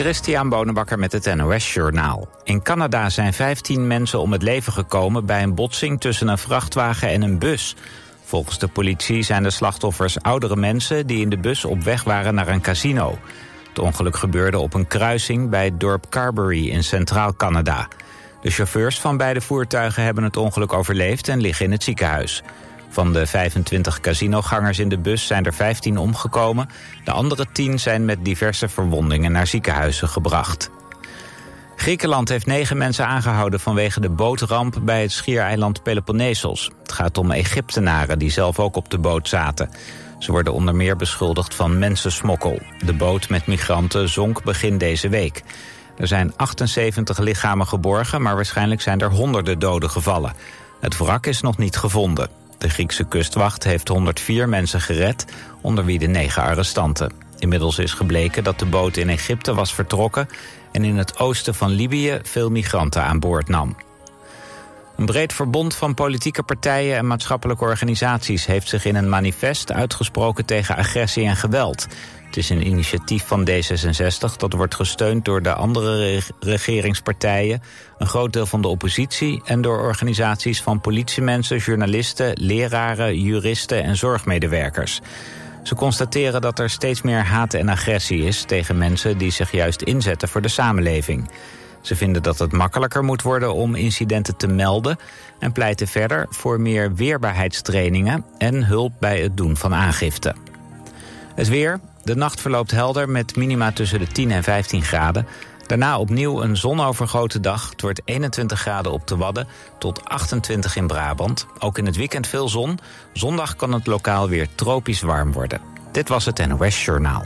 Christian 0.00 0.48
Bonenbakker 0.48 0.98
met 0.98 1.12
het 1.12 1.34
NOS 1.34 1.74
Journaal. 1.74 2.28
In 2.44 2.62
Canada 2.62 3.08
zijn 3.08 3.32
15 3.32 3.86
mensen 3.86 4.20
om 4.20 4.32
het 4.32 4.42
leven 4.42 4.72
gekomen 4.72 5.26
bij 5.26 5.42
een 5.42 5.54
botsing 5.54 6.00
tussen 6.00 6.28
een 6.28 6.38
vrachtwagen 6.38 7.08
en 7.08 7.22
een 7.22 7.38
bus. 7.38 7.76
Volgens 8.24 8.58
de 8.58 8.68
politie 8.68 9.22
zijn 9.22 9.42
de 9.42 9.50
slachtoffers 9.50 10.22
oudere 10.22 10.56
mensen 10.56 11.06
die 11.06 11.20
in 11.20 11.28
de 11.28 11.38
bus 11.38 11.64
op 11.64 11.82
weg 11.82 12.04
waren 12.04 12.34
naar 12.34 12.48
een 12.48 12.60
casino. 12.60 13.18
Het 13.68 13.78
ongeluk 13.78 14.16
gebeurde 14.16 14.58
op 14.58 14.74
een 14.74 14.86
kruising 14.86 15.50
bij 15.50 15.64
het 15.64 15.80
dorp 15.80 16.08
Carberry 16.08 16.68
in 16.68 16.84
Centraal 16.84 17.34
Canada. 17.34 17.88
De 18.42 18.50
chauffeurs 18.50 19.00
van 19.00 19.16
beide 19.16 19.40
voertuigen 19.40 20.02
hebben 20.02 20.24
het 20.24 20.36
ongeluk 20.36 20.72
overleefd 20.72 21.28
en 21.28 21.40
liggen 21.40 21.64
in 21.64 21.72
het 21.72 21.82
ziekenhuis. 21.82 22.42
Van 22.90 23.12
de 23.12 23.26
25 23.26 24.00
casinogangers 24.00 24.78
in 24.78 24.88
de 24.88 24.98
bus 24.98 25.26
zijn 25.26 25.44
er 25.44 25.54
15 25.54 25.98
omgekomen. 25.98 26.68
De 27.04 27.10
andere 27.10 27.46
10 27.52 27.78
zijn 27.78 28.04
met 28.04 28.24
diverse 28.24 28.68
verwondingen 28.68 29.32
naar 29.32 29.46
ziekenhuizen 29.46 30.08
gebracht. 30.08 30.70
Griekenland 31.76 32.28
heeft 32.28 32.46
negen 32.46 32.76
mensen 32.76 33.06
aangehouden 33.06 33.60
vanwege 33.60 34.00
de 34.00 34.10
bootramp 34.10 34.78
bij 34.82 35.02
het 35.02 35.12
schiereiland 35.12 35.82
Peloponnesos. 35.82 36.70
Het 36.82 36.92
gaat 36.92 37.18
om 37.18 37.30
Egyptenaren 37.30 38.18
die 38.18 38.30
zelf 38.30 38.58
ook 38.58 38.76
op 38.76 38.90
de 38.90 38.98
boot 38.98 39.28
zaten. 39.28 39.70
Ze 40.18 40.32
worden 40.32 40.52
onder 40.52 40.74
meer 40.74 40.96
beschuldigd 40.96 41.54
van 41.54 41.78
mensensmokkel. 41.78 42.58
De 42.84 42.92
boot 42.92 43.28
met 43.28 43.46
migranten 43.46 44.08
zonk 44.08 44.42
begin 44.42 44.78
deze 44.78 45.08
week. 45.08 45.42
Er 45.98 46.06
zijn 46.06 46.32
78 46.36 47.18
lichamen 47.18 47.66
geborgen, 47.66 48.22
maar 48.22 48.34
waarschijnlijk 48.34 48.80
zijn 48.80 49.00
er 49.00 49.10
honderden 49.10 49.58
doden 49.58 49.90
gevallen. 49.90 50.32
Het 50.80 50.96
wrak 50.96 51.26
is 51.26 51.40
nog 51.40 51.58
niet 51.58 51.76
gevonden. 51.76 52.39
De 52.60 52.68
Griekse 52.68 53.04
kustwacht 53.04 53.64
heeft 53.64 53.88
104 53.88 54.48
mensen 54.48 54.80
gered, 54.80 55.24
onder 55.60 55.84
wie 55.84 55.98
de 55.98 56.06
negen 56.06 56.42
arrestanten. 56.42 57.12
Inmiddels 57.38 57.78
is 57.78 57.92
gebleken 57.92 58.44
dat 58.44 58.58
de 58.58 58.66
boot 58.66 58.96
in 58.96 59.08
Egypte 59.08 59.54
was 59.54 59.74
vertrokken... 59.74 60.28
en 60.72 60.84
in 60.84 60.96
het 60.96 61.18
oosten 61.18 61.54
van 61.54 61.70
Libië 61.70 62.18
veel 62.22 62.50
migranten 62.50 63.04
aan 63.04 63.18
boord 63.18 63.48
nam. 63.48 63.76
Een 64.96 65.06
breed 65.06 65.32
verbond 65.32 65.74
van 65.74 65.94
politieke 65.94 66.42
partijen 66.42 66.96
en 66.96 67.06
maatschappelijke 67.06 67.64
organisaties... 67.64 68.46
heeft 68.46 68.68
zich 68.68 68.84
in 68.84 68.96
een 68.96 69.08
manifest 69.08 69.72
uitgesproken 69.72 70.44
tegen 70.44 70.76
agressie 70.76 71.26
en 71.26 71.36
geweld. 71.36 71.86
Het 72.30 72.38
is 72.38 72.50
een 72.50 72.66
initiatief 72.66 73.26
van 73.26 73.48
D66 73.50 74.36
dat 74.36 74.52
wordt 74.52 74.74
gesteund 74.74 75.24
door 75.24 75.42
de 75.42 75.52
andere 75.52 76.20
regeringspartijen... 76.40 77.62
een 77.98 78.06
groot 78.06 78.32
deel 78.32 78.46
van 78.46 78.62
de 78.62 78.68
oppositie 78.68 79.42
en 79.44 79.60
door 79.60 79.80
organisaties 79.80 80.62
van 80.62 80.80
politiemensen, 80.80 81.56
journalisten... 81.56 82.32
leraren, 82.34 83.20
juristen 83.20 83.82
en 83.82 83.96
zorgmedewerkers. 83.96 85.00
Ze 85.62 85.74
constateren 85.74 86.40
dat 86.40 86.58
er 86.58 86.70
steeds 86.70 87.02
meer 87.02 87.24
haat 87.24 87.54
en 87.54 87.68
agressie 87.68 88.24
is 88.24 88.42
tegen 88.42 88.78
mensen 88.78 89.18
die 89.18 89.30
zich 89.30 89.50
juist 89.50 89.82
inzetten 89.82 90.28
voor 90.28 90.42
de 90.42 90.48
samenleving. 90.48 91.30
Ze 91.80 91.96
vinden 91.96 92.22
dat 92.22 92.38
het 92.38 92.52
makkelijker 92.52 93.04
moet 93.04 93.22
worden 93.22 93.54
om 93.54 93.74
incidenten 93.74 94.36
te 94.36 94.46
melden 94.46 94.98
en 95.38 95.52
pleiten 95.52 95.88
verder 95.88 96.26
voor 96.28 96.60
meer 96.60 96.94
weerbaarheidstrainingen 96.94 98.24
en 98.38 98.64
hulp 98.64 98.92
bij 98.98 99.20
het 99.20 99.36
doen 99.36 99.56
van 99.56 99.74
aangifte. 99.74 100.34
Het 101.34 101.48
weer. 101.48 101.80
De 102.02 102.16
nacht 102.16 102.40
verloopt 102.40 102.70
helder 102.70 103.08
met 103.08 103.36
minima 103.36 103.72
tussen 103.72 103.98
de 103.98 104.06
10 104.06 104.30
en 104.30 104.42
15 104.42 104.82
graden. 104.82 105.26
Daarna 105.66 105.98
opnieuw 105.98 106.42
een 106.42 106.56
zonovergoten 106.56 107.42
dag. 107.42 107.70
Het 107.70 107.80
wordt 107.80 108.00
21 108.04 108.60
graden 108.60 108.92
op 108.92 109.06
de 109.06 109.16
Wadden 109.16 109.46
tot 109.78 110.04
28 110.04 110.76
in 110.76 110.86
Brabant. 110.86 111.46
Ook 111.58 111.78
in 111.78 111.86
het 111.86 111.96
weekend 111.96 112.26
veel 112.26 112.48
zon. 112.48 112.78
Zondag 113.12 113.56
kan 113.56 113.72
het 113.72 113.86
lokaal 113.86 114.28
weer 114.28 114.48
tropisch 114.54 115.00
warm 115.00 115.32
worden. 115.32 115.60
Dit 115.92 116.08
was 116.08 116.24
het 116.24 116.46
NOS 116.46 116.84
Journaal. 116.84 117.22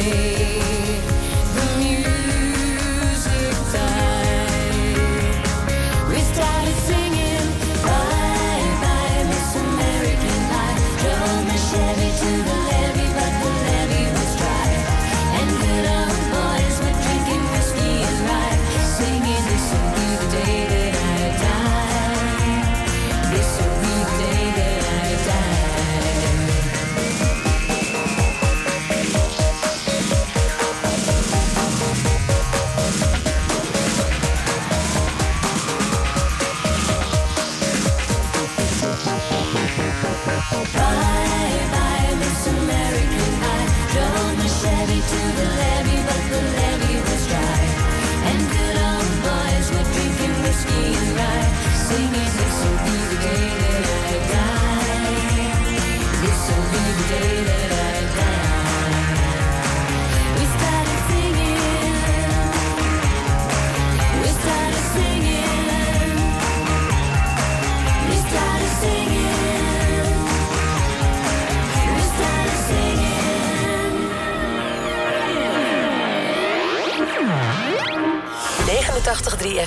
away. 0.00 0.39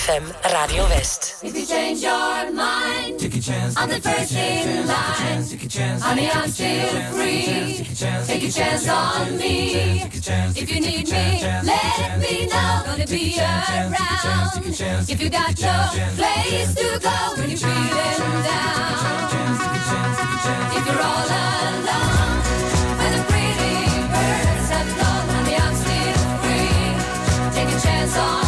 ZFM 0.03 0.33
Radio 0.51 0.83
West. 0.89 1.35
If 1.41 1.55
you 1.55 1.65
change 1.65 2.01
your 2.03 2.51
mind, 2.51 3.19
take 3.19 3.35
a 3.35 3.39
chance. 3.39 3.77
on 3.77 3.87
the 3.87 4.01
first 4.01 4.35
in 4.35 4.85
line. 4.85 6.01
Honey, 6.01 6.29
I'm 6.29 6.49
still 6.49 7.01
free. 7.13 7.85
Take 8.27 8.43
a 8.43 8.51
chance 8.51 8.89
on 8.89 9.37
me. 9.37 10.03
If 10.03 10.69
you 10.69 10.81
need 10.81 11.07
me, 11.09 11.41
let 11.63 12.19
me 12.19 12.47
know. 12.47 12.83
Gonna 12.85 13.07
be 13.07 13.39
around. 13.39 14.51
If 15.07 15.21
you 15.21 15.29
got 15.29 15.57
no 15.61 15.87
place 16.19 16.75
to 16.75 16.99
go 16.99 17.15
when 17.37 17.49
you're 17.49 17.63
feeling 17.63 18.43
down. 18.43 19.23
If 20.75 20.85
you're 20.85 21.01
all 21.01 21.27
alone, 21.31 22.35
when 22.99 23.11
the 23.15 23.23
pretty 23.31 23.87
birds 24.11 24.67
have 24.67 24.89
flown, 24.95 25.25
honey, 25.31 25.55
I'm 25.55 25.75
still 25.83 26.19
free. 26.43 27.55
Take 27.55 27.71
a 27.73 27.79
chance 27.79 28.17
on. 28.17 28.42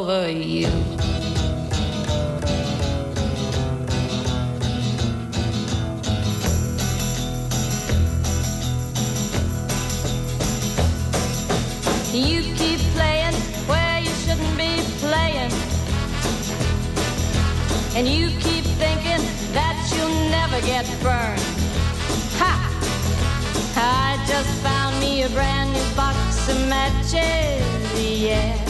Over 0.00 0.30
you. 0.30 0.66
You 12.12 12.40
keep 12.54 12.80
playing 12.96 13.34
where 13.68 14.00
you 14.00 14.12
shouldn't 14.22 14.56
be 14.56 14.80
playing. 15.00 15.52
And 17.94 18.08
you 18.08 18.28
keep 18.40 18.64
thinking 18.80 19.22
that 19.52 19.76
you'll 19.92 20.30
never 20.30 20.60
get 20.66 20.86
burned. 21.02 21.42
Ha! 22.40 22.54
I 23.76 24.24
just 24.26 24.50
found 24.62 24.98
me 24.98 25.24
a 25.24 25.28
brand 25.28 25.72
new 25.74 25.94
box 25.94 26.48
of 26.48 26.68
matches, 26.68 28.00
yeah. 28.00 28.69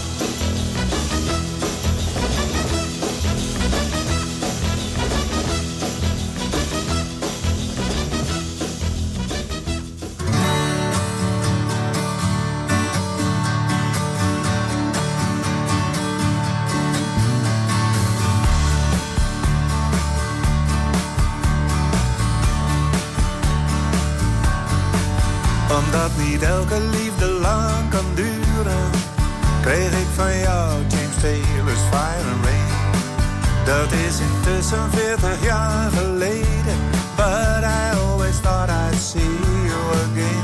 46 34.71 35.43
jaar 35.43 35.91
geleden, 35.91 36.77
but 37.15 37.63
I 37.63 37.91
always 37.95 38.39
thought 38.39 38.69
I'd 38.69 38.95
see 38.95 39.35
you 39.69 39.81
again. 40.03 40.43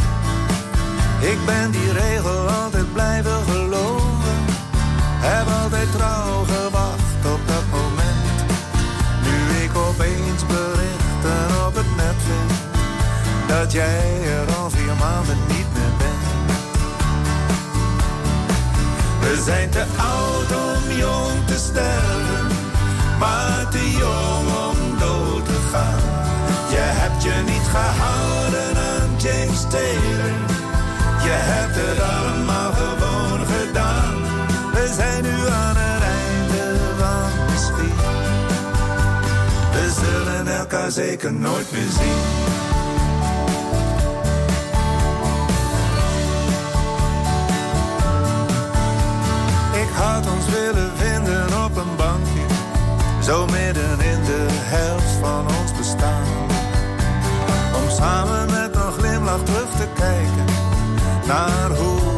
Ik 1.32 1.38
ben 1.46 1.72
die 1.72 1.92
regel 1.92 2.50
altijd 2.50 2.94
blijven 2.94 3.44
geloven, 3.50 4.38
heb 5.20 5.48
altijd 5.64 5.92
trouw 5.92 6.44
gewacht 6.44 7.26
op 7.34 7.40
dat 7.48 7.64
moment. 7.72 8.46
Nu 9.24 9.64
ik 9.64 9.76
opeens 9.76 10.46
berichten 10.46 11.66
op 11.68 11.76
het 11.76 11.96
net 11.96 12.18
vind, 12.28 12.52
dat 13.48 13.72
jij 13.72 14.22
er 14.38 14.56
al 14.56 14.70
vier 14.70 14.96
maanden 15.00 15.38
niet 15.48 15.70
meer 15.74 15.94
bent. 15.98 16.26
We 19.20 19.42
zijn 19.46 19.70
te 19.70 19.86
oud 19.98 20.52
om 20.52 20.98
jong 20.98 21.46
te 21.46 21.58
stellen 21.58 22.37
maar 23.20 23.68
te 23.70 23.92
jong 23.92 24.48
om 24.70 25.00
dood 25.00 25.46
te 25.46 25.60
gaan. 25.72 26.02
Je 26.70 26.84
hebt 27.00 27.24
je 27.24 27.44
niet 27.46 27.68
gehouden 27.76 28.78
aan 28.78 29.10
James 29.18 29.62
Taylor, 29.70 30.36
je 31.28 31.36
hebt 31.52 31.76
het 31.76 32.00
allemaal 32.02 32.72
gewoon 32.72 33.46
gedaan. 33.46 34.16
We 34.74 34.94
zijn 34.96 35.24
nu 35.24 35.48
aan 35.48 35.76
het 35.78 36.04
einde 36.04 36.80
van 36.98 37.48
de 37.48 37.58
schiet. 37.66 38.02
We 39.72 39.86
zullen 40.02 40.58
elkaar 40.58 40.92
zeker 40.92 41.34
nooit 41.34 41.72
meer 41.72 41.92
zien. 42.00 42.46
Ik 49.82 49.90
had 49.94 50.28
ons 50.32 50.46
willen 50.50 50.88
bankje, 50.98 51.07
zo 53.28 53.46
midden 53.46 54.00
in 54.00 54.24
de 54.24 54.46
helft 54.50 55.12
van 55.22 55.46
ons 55.60 55.72
bestaan. 55.78 56.48
Om 57.76 57.90
samen 57.90 58.46
met 58.52 58.76
een 58.76 58.92
glimlach 58.92 59.44
terug 59.44 59.70
te 59.70 59.88
kijken 59.96 60.46
naar 61.28 61.70
hoe 61.70 62.17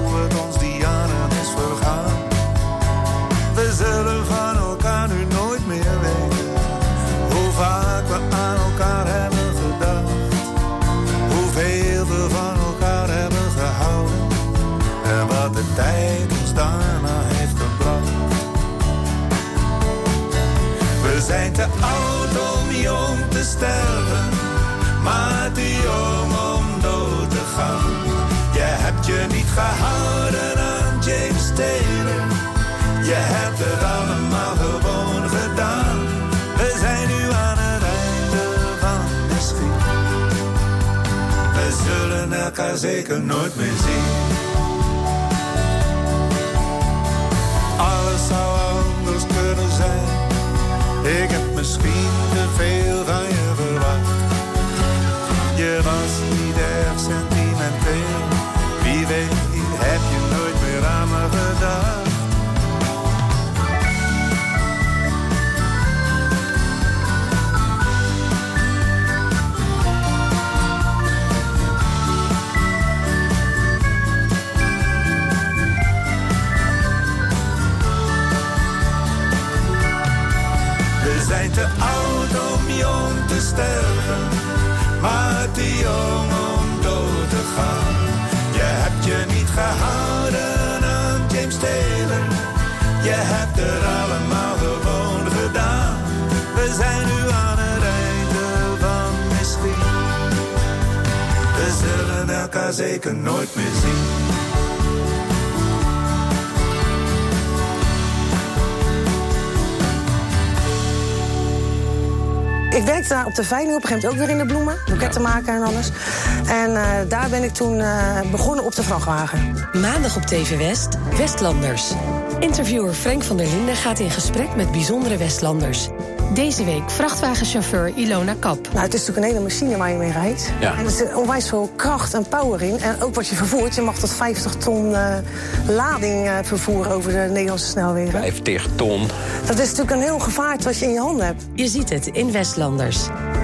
maar 25.03 25.51
te 25.53 25.73
jong 25.83 26.31
om 26.55 26.81
dood 26.81 27.29
te 27.29 27.43
gaan. 27.55 27.91
Je 28.53 28.67
hebt 28.83 29.05
je 29.05 29.25
niet 29.31 29.49
gehouden 29.53 30.57
aan 30.57 30.99
James 30.99 31.47
Taylor, 31.55 32.23
je 33.03 33.19
hebt 33.35 33.59
het 33.59 33.83
allemaal 33.97 34.55
gewoon 34.55 35.29
gedaan. 35.29 35.97
We 36.57 36.75
zijn 36.79 37.07
nu 37.07 37.31
aan 37.31 37.57
het 37.57 37.83
einde 37.83 38.43
van 38.79 39.01
de 39.29 39.39
schiet. 39.39 39.83
We 41.53 41.67
zullen 41.85 42.33
elkaar 42.33 42.77
zeker 42.77 43.21
nooit 43.21 43.55
meer 43.55 43.77
zien. 43.85 44.37
Alles 47.77 48.27
zou 48.27 48.59
anders 48.85 49.23
kunnen 49.35 49.71
zijn. 49.75 50.27
Ik 51.23 51.29
heb 51.29 51.55
misschien 51.55 52.09
te 52.33 52.45
veel 52.55 52.78
daar 113.49 113.61
op 113.61 113.67
een 113.67 113.81
gegeven 113.81 113.89
moment 113.89 114.05
ook 114.05 114.27
weer 114.27 114.29
in 114.29 114.37
de 114.37 114.53
bloemen. 114.53 114.77
Boeketten 114.85 115.21
maken 115.21 115.53
en 115.53 115.63
alles. 115.63 115.89
En 116.47 116.75
eh, 116.75 116.83
daar 117.07 117.29
ben 117.29 117.43
ik 117.43 117.53
toen 117.53 117.79
eh, 117.79 118.21
begonnen 118.31 118.65
op 118.65 118.75
de 118.75 118.83
vrachtwagen. 118.83 119.55
Maandag 119.73 120.15
op 120.15 120.21
TV 120.21 120.57
West, 120.57 120.97
Westlanders. 121.17 121.91
Interviewer 122.39 122.93
Frank 122.93 123.23
van 123.23 123.37
der 123.37 123.47
Linden 123.47 123.75
gaat 123.75 123.99
in 123.99 124.09
gesprek 124.09 124.55
met 124.55 124.71
bijzondere 124.71 125.17
Westlanders. 125.17 125.89
Deze 126.33 126.65
week 126.65 126.91
vrachtwagenchauffeur 126.91 127.91
Ilona 127.95 128.35
Kap. 128.39 128.67
Nou, 128.71 128.79
het 128.79 128.93
is 128.93 128.99
natuurlijk 128.99 129.17
een 129.17 129.33
hele 129.33 129.43
machine 129.43 129.77
waar 129.77 129.91
je 129.91 129.97
mee 129.97 130.11
rijdt. 130.11 130.51
Ja. 130.59 130.77
En 130.77 130.85
er 130.85 130.91
zit 130.91 131.13
onwijs 131.13 131.47
veel 131.47 131.71
kracht 131.75 132.13
en 132.13 132.27
power 132.27 132.61
in. 132.61 132.79
En 132.79 133.01
ook 133.01 133.15
wat 133.15 133.27
je 133.27 133.35
vervoert. 133.35 133.75
Je 133.75 133.81
mag 133.81 133.99
tot 133.99 134.11
50 134.11 134.55
ton 134.55 134.95
eh, 134.95 135.17
lading 135.67 136.27
eh, 136.27 136.37
vervoeren 136.43 136.91
over 136.91 137.11
de 137.11 137.27
Nederlandse 137.31 137.67
snelwegen. 137.67 138.19
50 138.19 138.67
ton. 138.75 139.07
Dat 139.45 139.59
is 139.59 139.67
natuurlijk 139.69 139.91
een 139.91 140.01
heel 140.01 140.19
gevaar 140.19 140.57
wat 140.63 140.77
je 140.77 140.85
in 140.85 140.91
je 140.91 140.99
handen 140.99 141.25
hebt. 141.25 141.43
Je 141.53 141.67
ziet 141.67 141.89
het 141.89 142.07
in 142.07 142.31
Westlanders. 142.31 143.07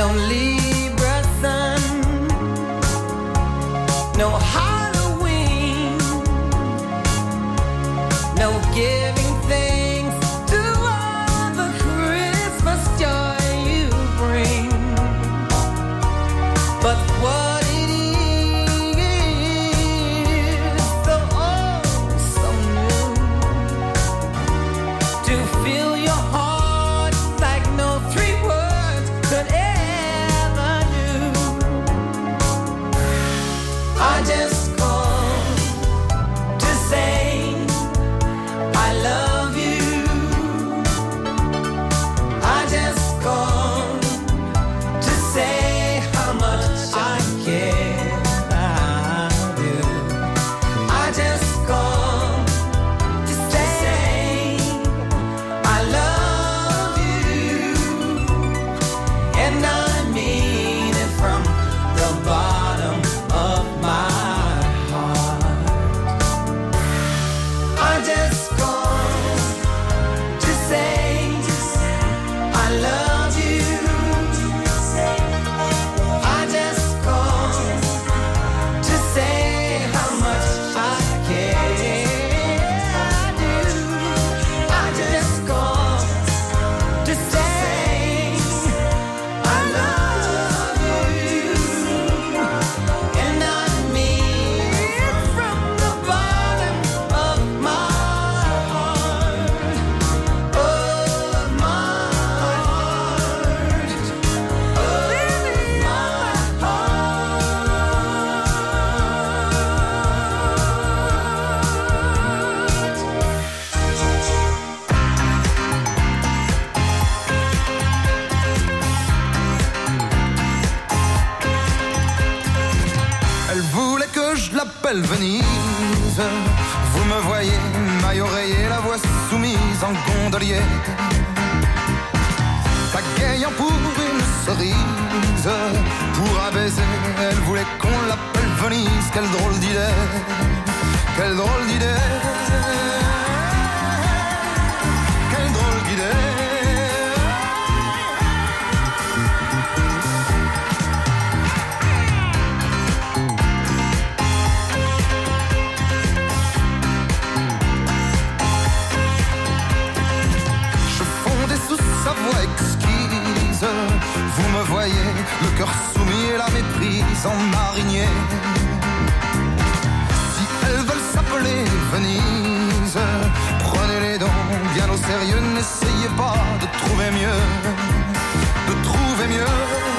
lonely 0.00 0.79
belle 124.92 125.02
Venise. 125.02 126.22
Vous 126.92 127.04
me 127.04 127.20
voyez, 127.20 127.58
maille 128.02 128.20
oreiller, 128.20 128.68
la 128.68 128.80
voix 128.80 128.96
soumise 129.28 129.82
en 129.82 129.92
gondolier. 130.08 130.62
Pagayant 132.92 133.52
pour 133.56 133.70
une 133.70 134.22
cerise, 134.44 135.50
pour 136.14 136.42
un 136.46 136.50
baiser, 136.52 136.82
elle 137.20 137.40
voulait 137.46 137.66
qu'on 137.78 138.00
l'appelle 138.08 138.52
Venise. 138.62 139.06
Quelle 139.12 139.30
drôle 139.30 139.58
d'idée, 139.60 139.94
quelle 141.16 141.36
drôle 141.36 141.66
d'idée. 141.68 142.29
soumis 165.94 166.24
et 166.34 166.38
la 166.38 166.48
méprise 166.50 167.26
en 167.26 167.36
marinier. 167.56 168.08
Si 170.34 170.44
elles 170.66 170.84
veulent 170.88 171.08
s'appeler 171.12 171.64
Venise, 171.92 172.98
prenez 173.60 174.00
les 174.00 174.18
dons 174.18 174.26
bien 174.74 174.88
au 174.88 174.96
sérieux, 174.96 175.40
n'essayez 175.54 176.10
pas 176.16 176.38
de 176.60 176.66
trouver 176.78 177.10
mieux, 177.10 177.40
de 178.68 178.74
trouver 178.84 179.26
mieux. 179.34 179.89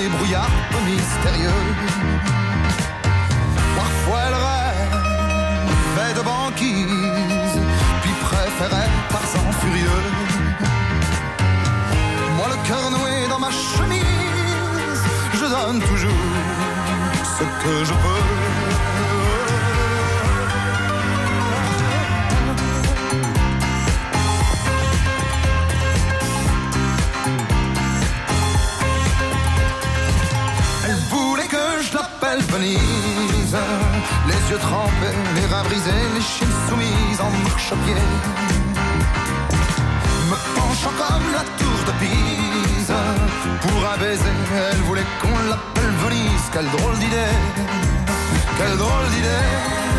des 0.00 0.08
brouillards 0.08 0.50
mystérieux. 0.86 1.64
Parfois 3.76 4.20
elle 4.26 4.38
rêve, 4.48 4.94
fait 5.94 6.14
de 6.18 6.22
banquise, 6.32 7.58
puis 8.02 8.14
préférait 8.26 8.90
par 9.10 9.24
sang 9.32 9.50
furieux. 9.60 10.04
Moi 12.36 12.46
le 12.54 12.68
cœur 12.68 12.90
noué 12.90 13.28
dans 13.28 13.40
ma 13.46 13.50
chemise, 13.50 15.02
je 15.34 15.46
donne 15.54 15.80
toujours 15.90 16.24
ce 17.38 17.44
que 17.62 17.84
je 17.84 17.92
peux. 18.02 18.49
Elle 44.12 44.82
voulait 44.88 45.06
qu'on 45.22 45.28
l'appelle 45.48 45.94
Venise. 46.04 46.50
Quelle 46.52 46.68
drôle 46.68 46.98
d'idée! 46.98 47.30
Quelle 48.58 48.76
drôle 48.76 49.08
d'idée! 49.10 49.89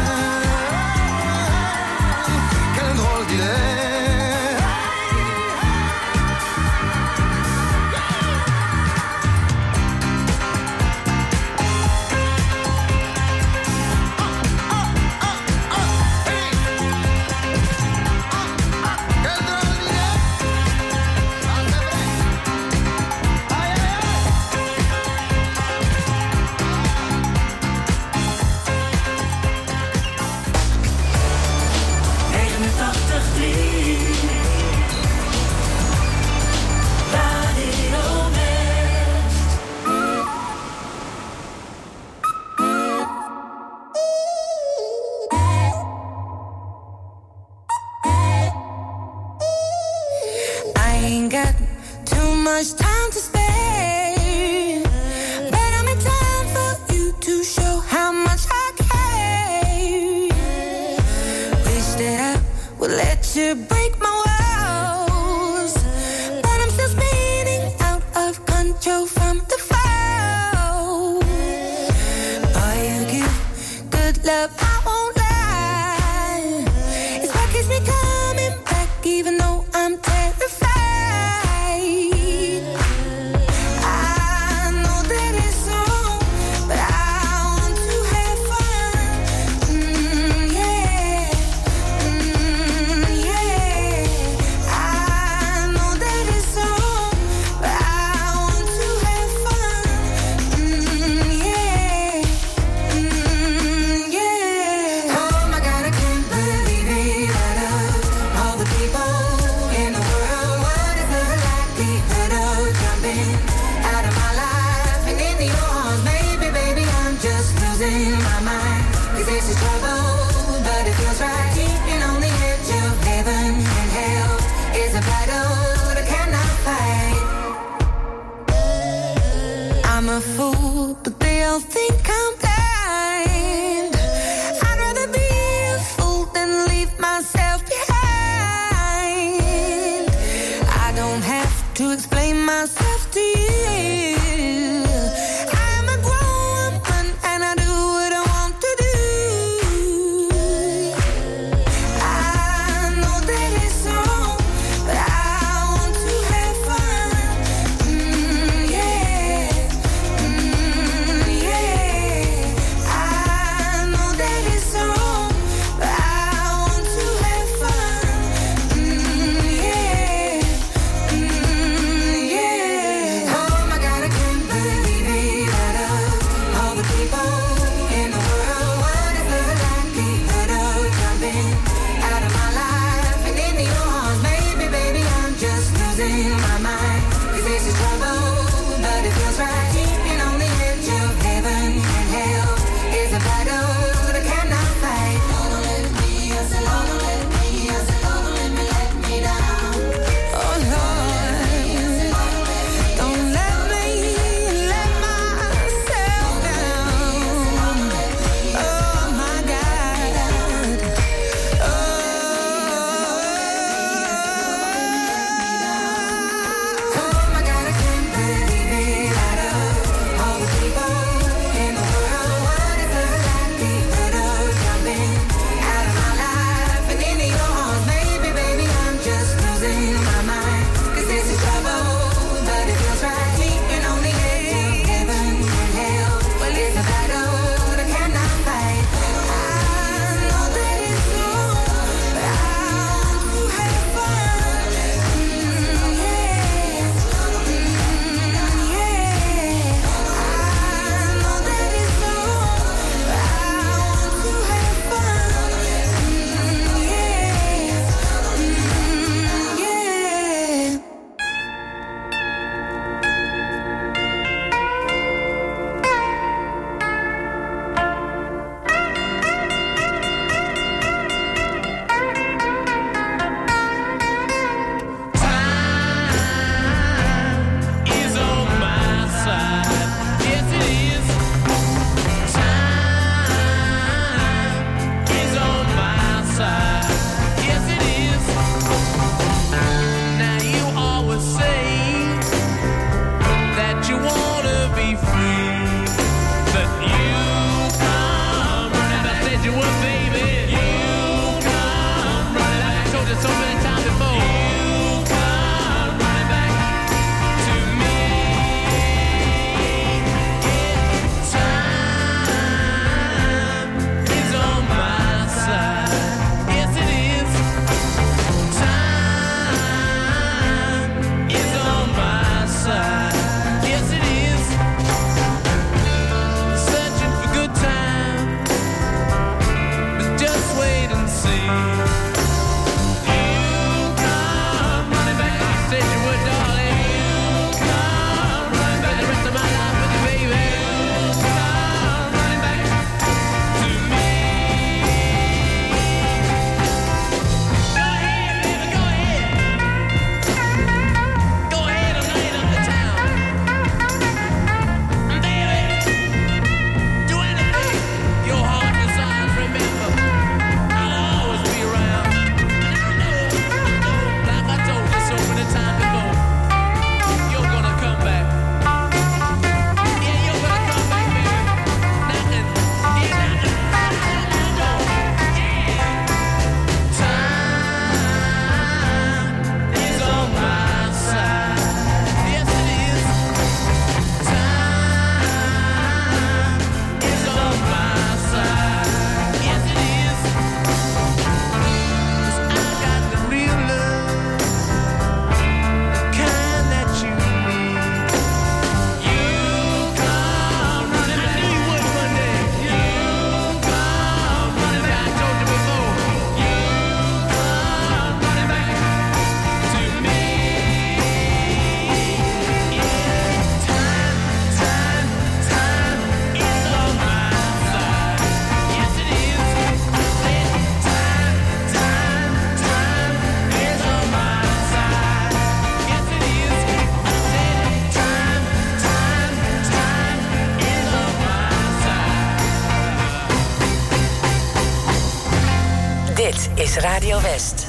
Is 436.77 436.83
Radio 436.83 437.19
West. 437.19 437.67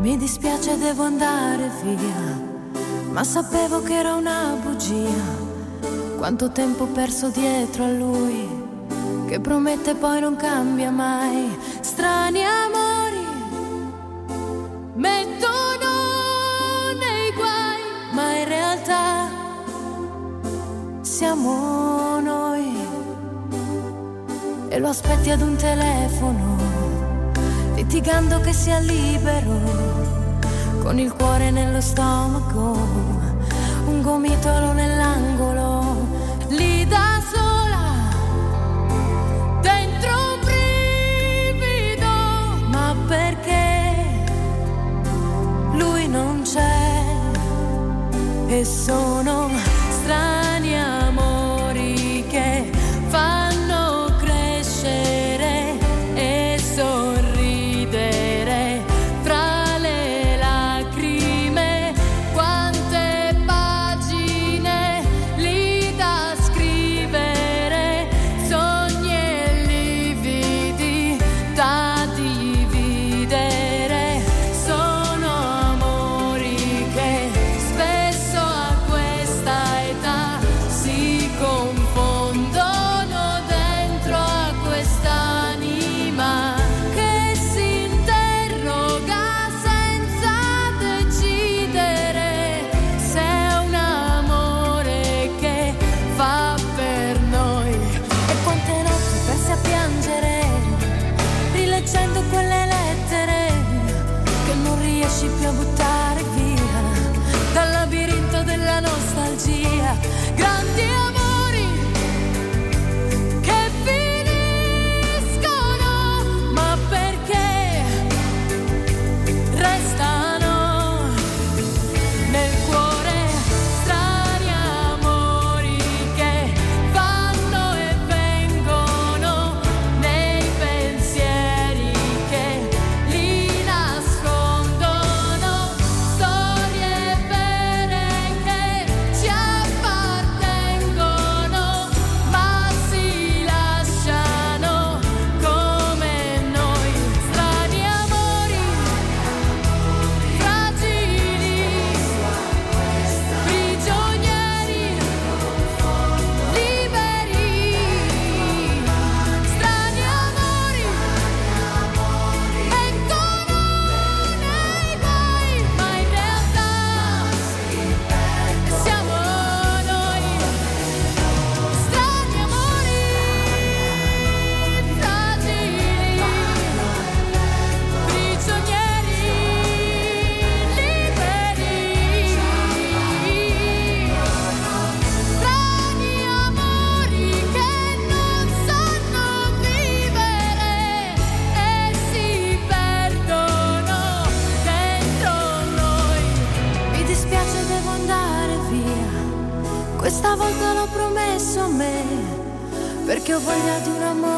Mi 0.00 0.16
dispiace, 0.16 0.76
devo 0.78 1.04
andare 1.04 1.70
via, 1.82 2.41
ma 3.22 3.28
sapevo 3.28 3.82
che 3.82 3.96
era 3.96 4.14
una 4.14 4.56
bugia. 4.60 5.22
Quanto 6.16 6.50
tempo 6.50 6.86
perso 6.86 7.28
dietro 7.28 7.84
a 7.84 7.88
lui, 7.88 8.48
che 9.28 9.38
promette 9.38 9.94
poi 9.94 10.18
non 10.18 10.34
cambia 10.34 10.90
mai. 10.90 11.56
Strani 11.78 12.42
amori, 12.42 13.24
mettono 14.94 15.90
nei 16.98 17.32
guai, 17.36 17.80
ma 18.10 18.38
in 18.38 18.48
realtà 18.48 19.28
siamo 21.02 22.18
noi. 22.18 22.74
E 24.68 24.78
lo 24.80 24.88
aspetti 24.88 25.30
ad 25.30 25.42
un 25.42 25.54
telefono, 25.54 26.56
litigando 27.76 28.40
che 28.40 28.52
sia 28.52 28.80
libero 28.80 29.92
con 30.82 30.98
il 30.98 31.12
cuore 31.12 31.52
nello 31.52 31.80
stomaco, 31.80 33.11
gomitolo 34.02 34.72
nell'angolo, 34.72 36.06
lì 36.48 36.84
da 36.86 37.22
sola, 37.32 38.10
dentro 39.60 40.10
un 40.34 40.40
brivido, 40.44 42.06
ma 42.68 42.94
perché 43.06 44.24
lui 45.74 46.08
non 46.08 46.42
c'è? 46.42 47.04
E 48.48 48.64
sono 48.64 49.48
strani 49.88 50.41
que 203.32 203.36
eu 203.36 203.40
vou 203.40 203.54
lhe 203.54 203.70
adorar. 203.70 204.31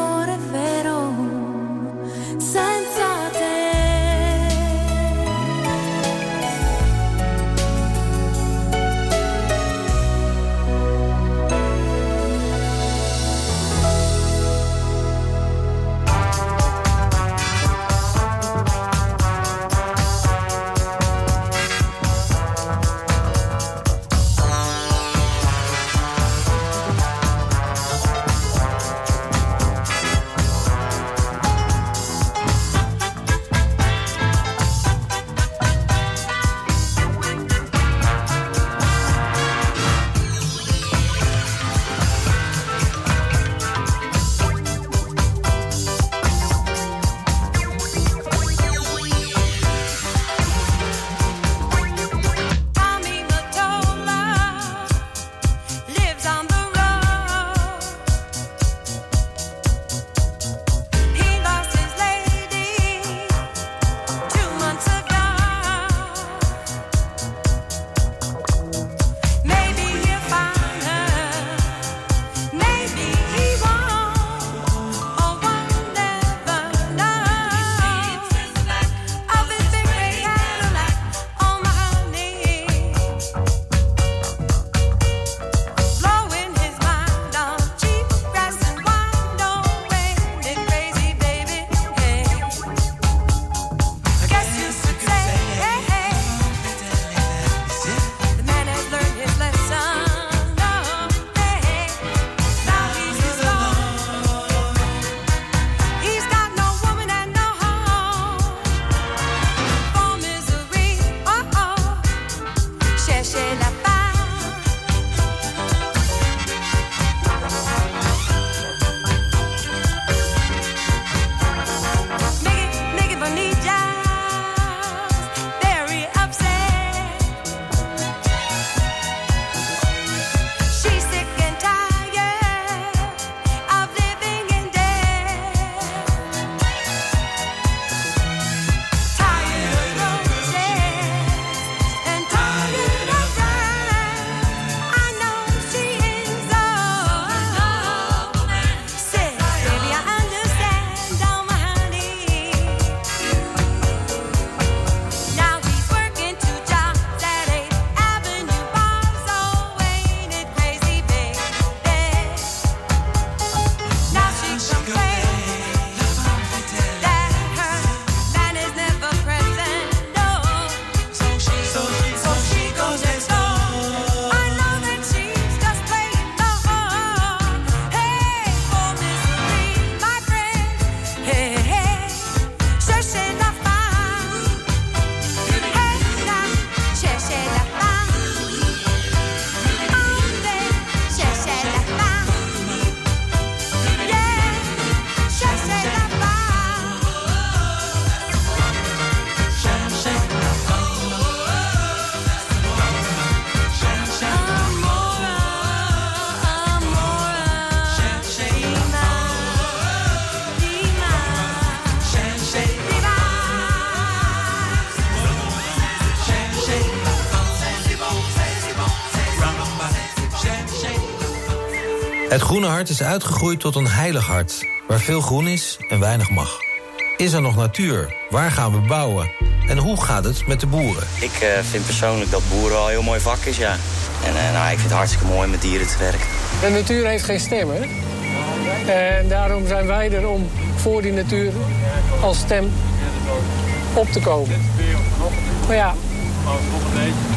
Het 222.35 222.43
groene 222.43 222.67
hart 222.67 222.89
is 222.89 223.03
uitgegroeid 223.03 223.59
tot 223.59 223.75
een 223.75 223.87
heilig 223.87 224.25
hart... 224.25 224.67
waar 224.87 224.99
veel 224.99 225.21
groen 225.21 225.47
is 225.47 225.77
en 225.89 225.99
weinig 225.99 226.29
mag. 226.29 226.57
Is 227.17 227.33
er 227.33 227.41
nog 227.41 227.55
natuur? 227.55 228.15
Waar 228.29 228.51
gaan 228.51 228.71
we 228.71 228.87
bouwen? 228.87 229.31
En 229.67 229.77
hoe 229.77 230.03
gaat 230.03 230.23
het 230.23 230.47
met 230.47 230.59
de 230.59 230.67
boeren? 230.67 231.03
Ik 231.19 231.41
uh, 231.41 231.49
vind 231.69 231.85
persoonlijk 231.85 232.31
dat 232.31 232.41
boeren 232.49 232.71
wel 232.71 232.83
een 232.83 232.89
heel 232.89 233.03
mooi 233.03 233.19
vak 233.19 233.37
is, 233.43 233.57
ja. 233.57 233.71
En 234.25 234.33
uh, 234.33 234.53
nou, 234.53 234.63
ik 234.63 234.77
vind 234.77 234.81
het 234.81 234.91
hartstikke 234.91 235.25
mooi 235.25 235.47
met 235.47 235.61
dieren 235.61 235.87
te 235.87 235.97
werken. 235.97 236.27
De 236.61 236.69
natuur 236.69 237.07
heeft 237.07 237.23
geen 237.23 237.39
stem, 237.39 237.69
hè? 237.69 237.81
En 238.91 239.27
daarom 239.27 239.67
zijn 239.67 239.85
wij 239.85 240.11
er 240.11 240.27
om 240.27 240.49
voor 240.75 241.01
die 241.01 241.13
natuur 241.13 241.51
als 242.21 242.37
stem 242.37 242.71
op 243.93 244.07
te 244.07 244.19
komen. 244.19 244.71
Maar 245.67 245.75
ja, 245.75 245.95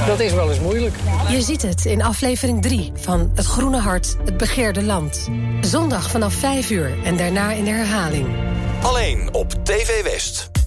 dat 0.07 0.21
is 0.21 0.33
wel 0.33 0.51
eens 0.51 0.61
moeilijk. 0.61 0.95
Je 1.31 1.43
ziet 1.43 1.63
het 1.63 1.85
in 1.85 2.03
aflevering 2.03 2.63
3 2.63 2.93
van 2.95 3.31
Het 3.35 3.47
Groene 3.47 3.79
Hart, 3.79 4.17
het 4.25 4.37
begeerde 4.37 4.83
land. 4.83 5.29
Zondag 5.61 6.11
vanaf 6.11 6.35
5 6.35 6.71
uur 6.71 7.05
en 7.05 7.17
daarna 7.17 7.53
in 7.53 7.65
de 7.65 7.71
herhaling. 7.71 8.27
Alleen 8.83 9.35
op 9.35 9.55
TV 9.65 10.03
West. 10.03 10.58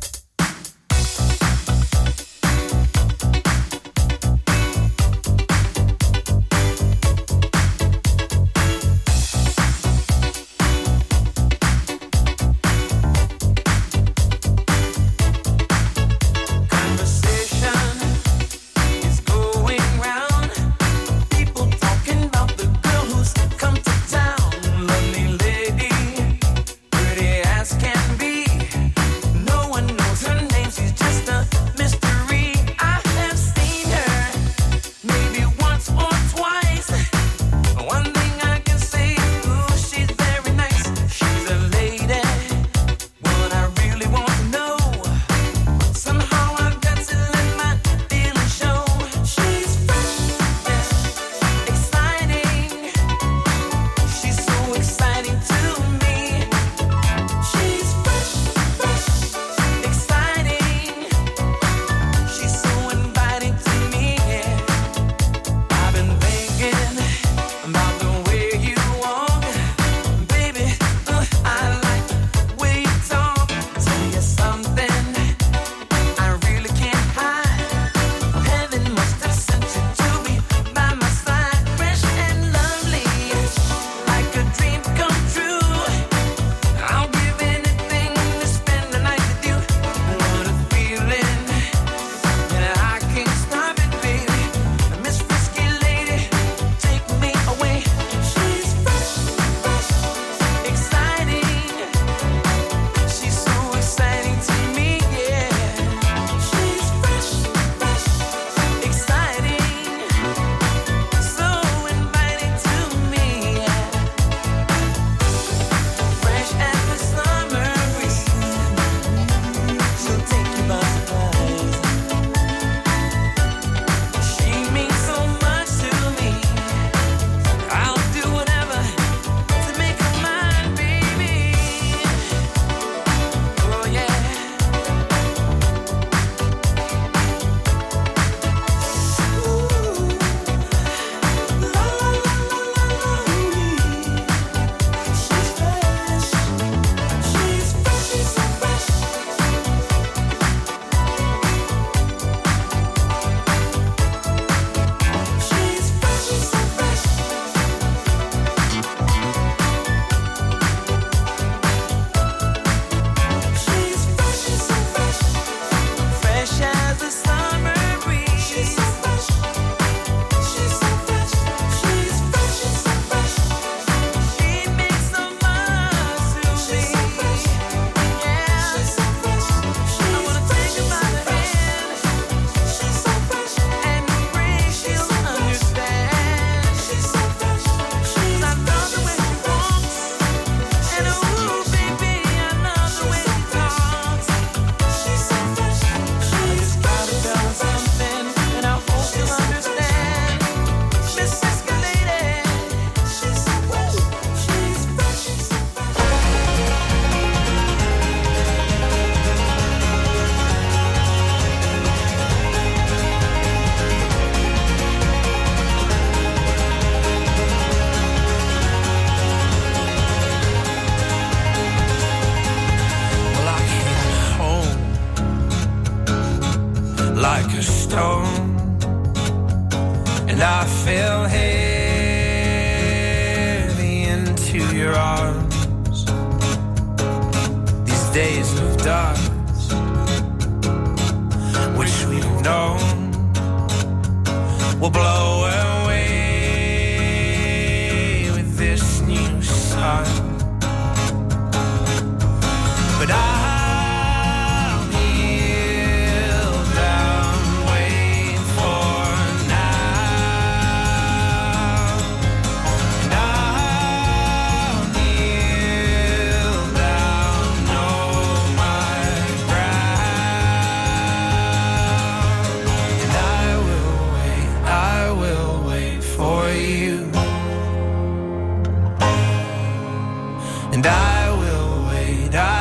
Die. 282.31 282.60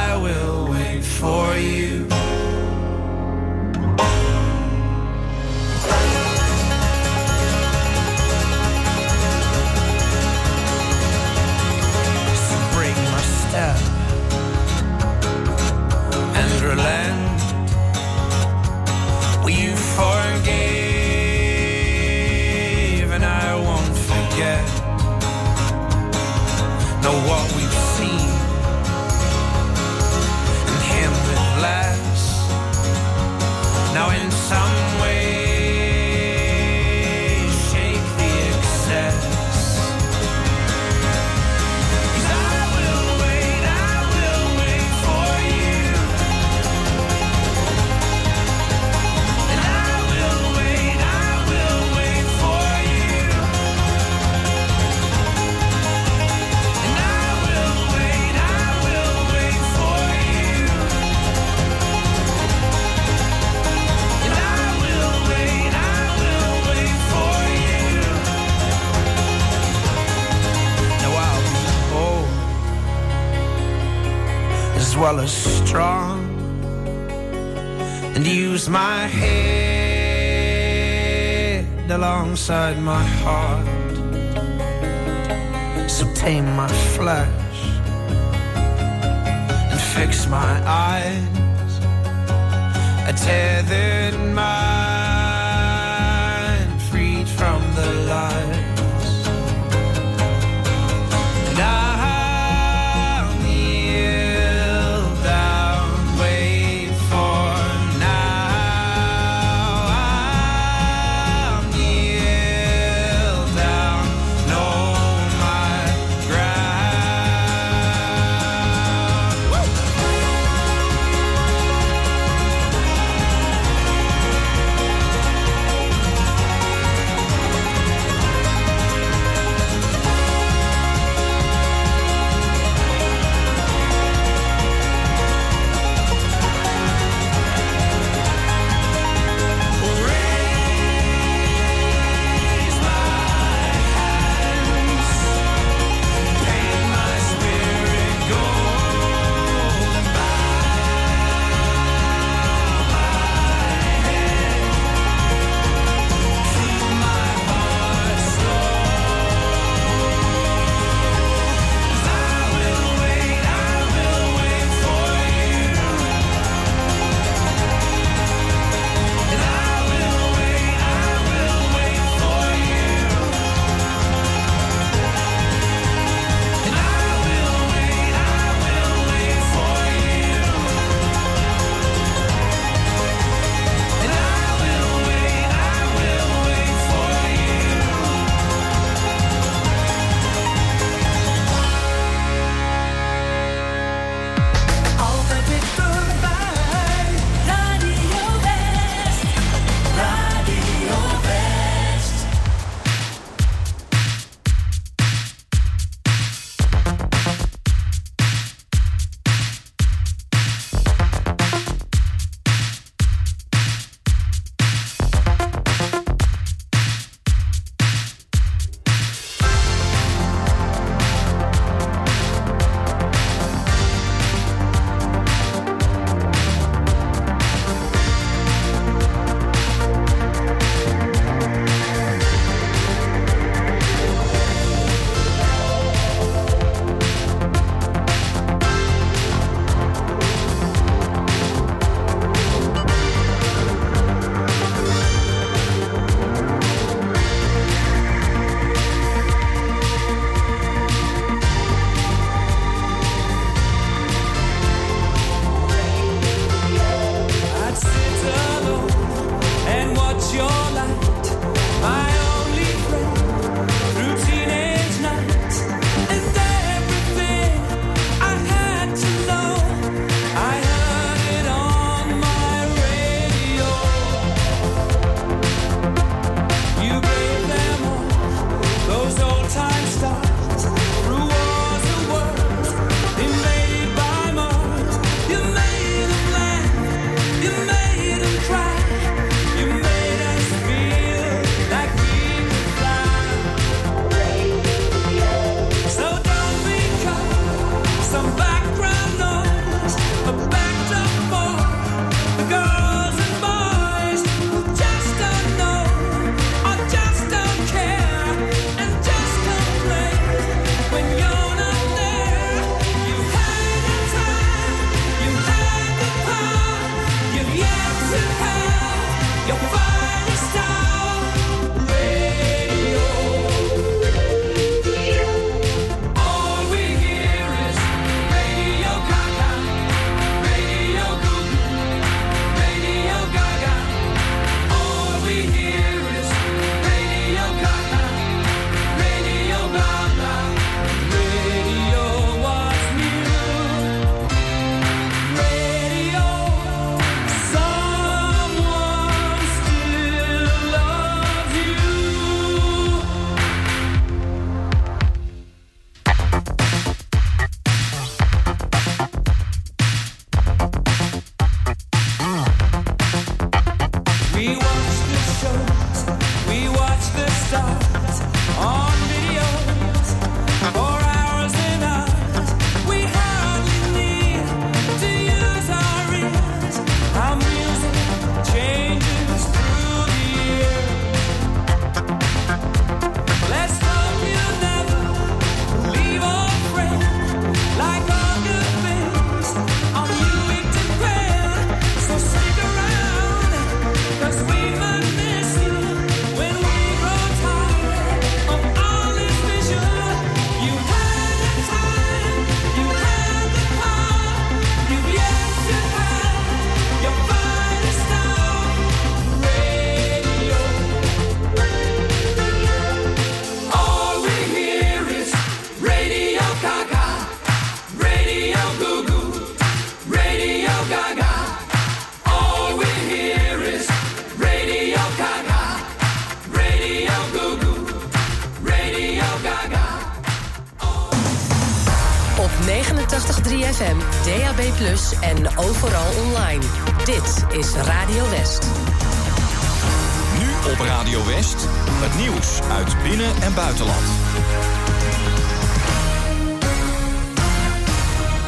and 78.20 78.28
use 78.28 78.68
my 78.68 79.06
head 79.06 79.94
alongside 81.90 82.78
my 82.78 83.02
heart. 83.22 83.66
So 85.90 86.04
tame 86.14 86.54
my 86.54 86.68
flesh 86.96 87.60
and 89.70 89.80
fix 89.94 90.26
my 90.26 90.52
eyes. 90.66 91.80
I 93.08 93.12
tethered 93.16 94.18
my 94.34 94.69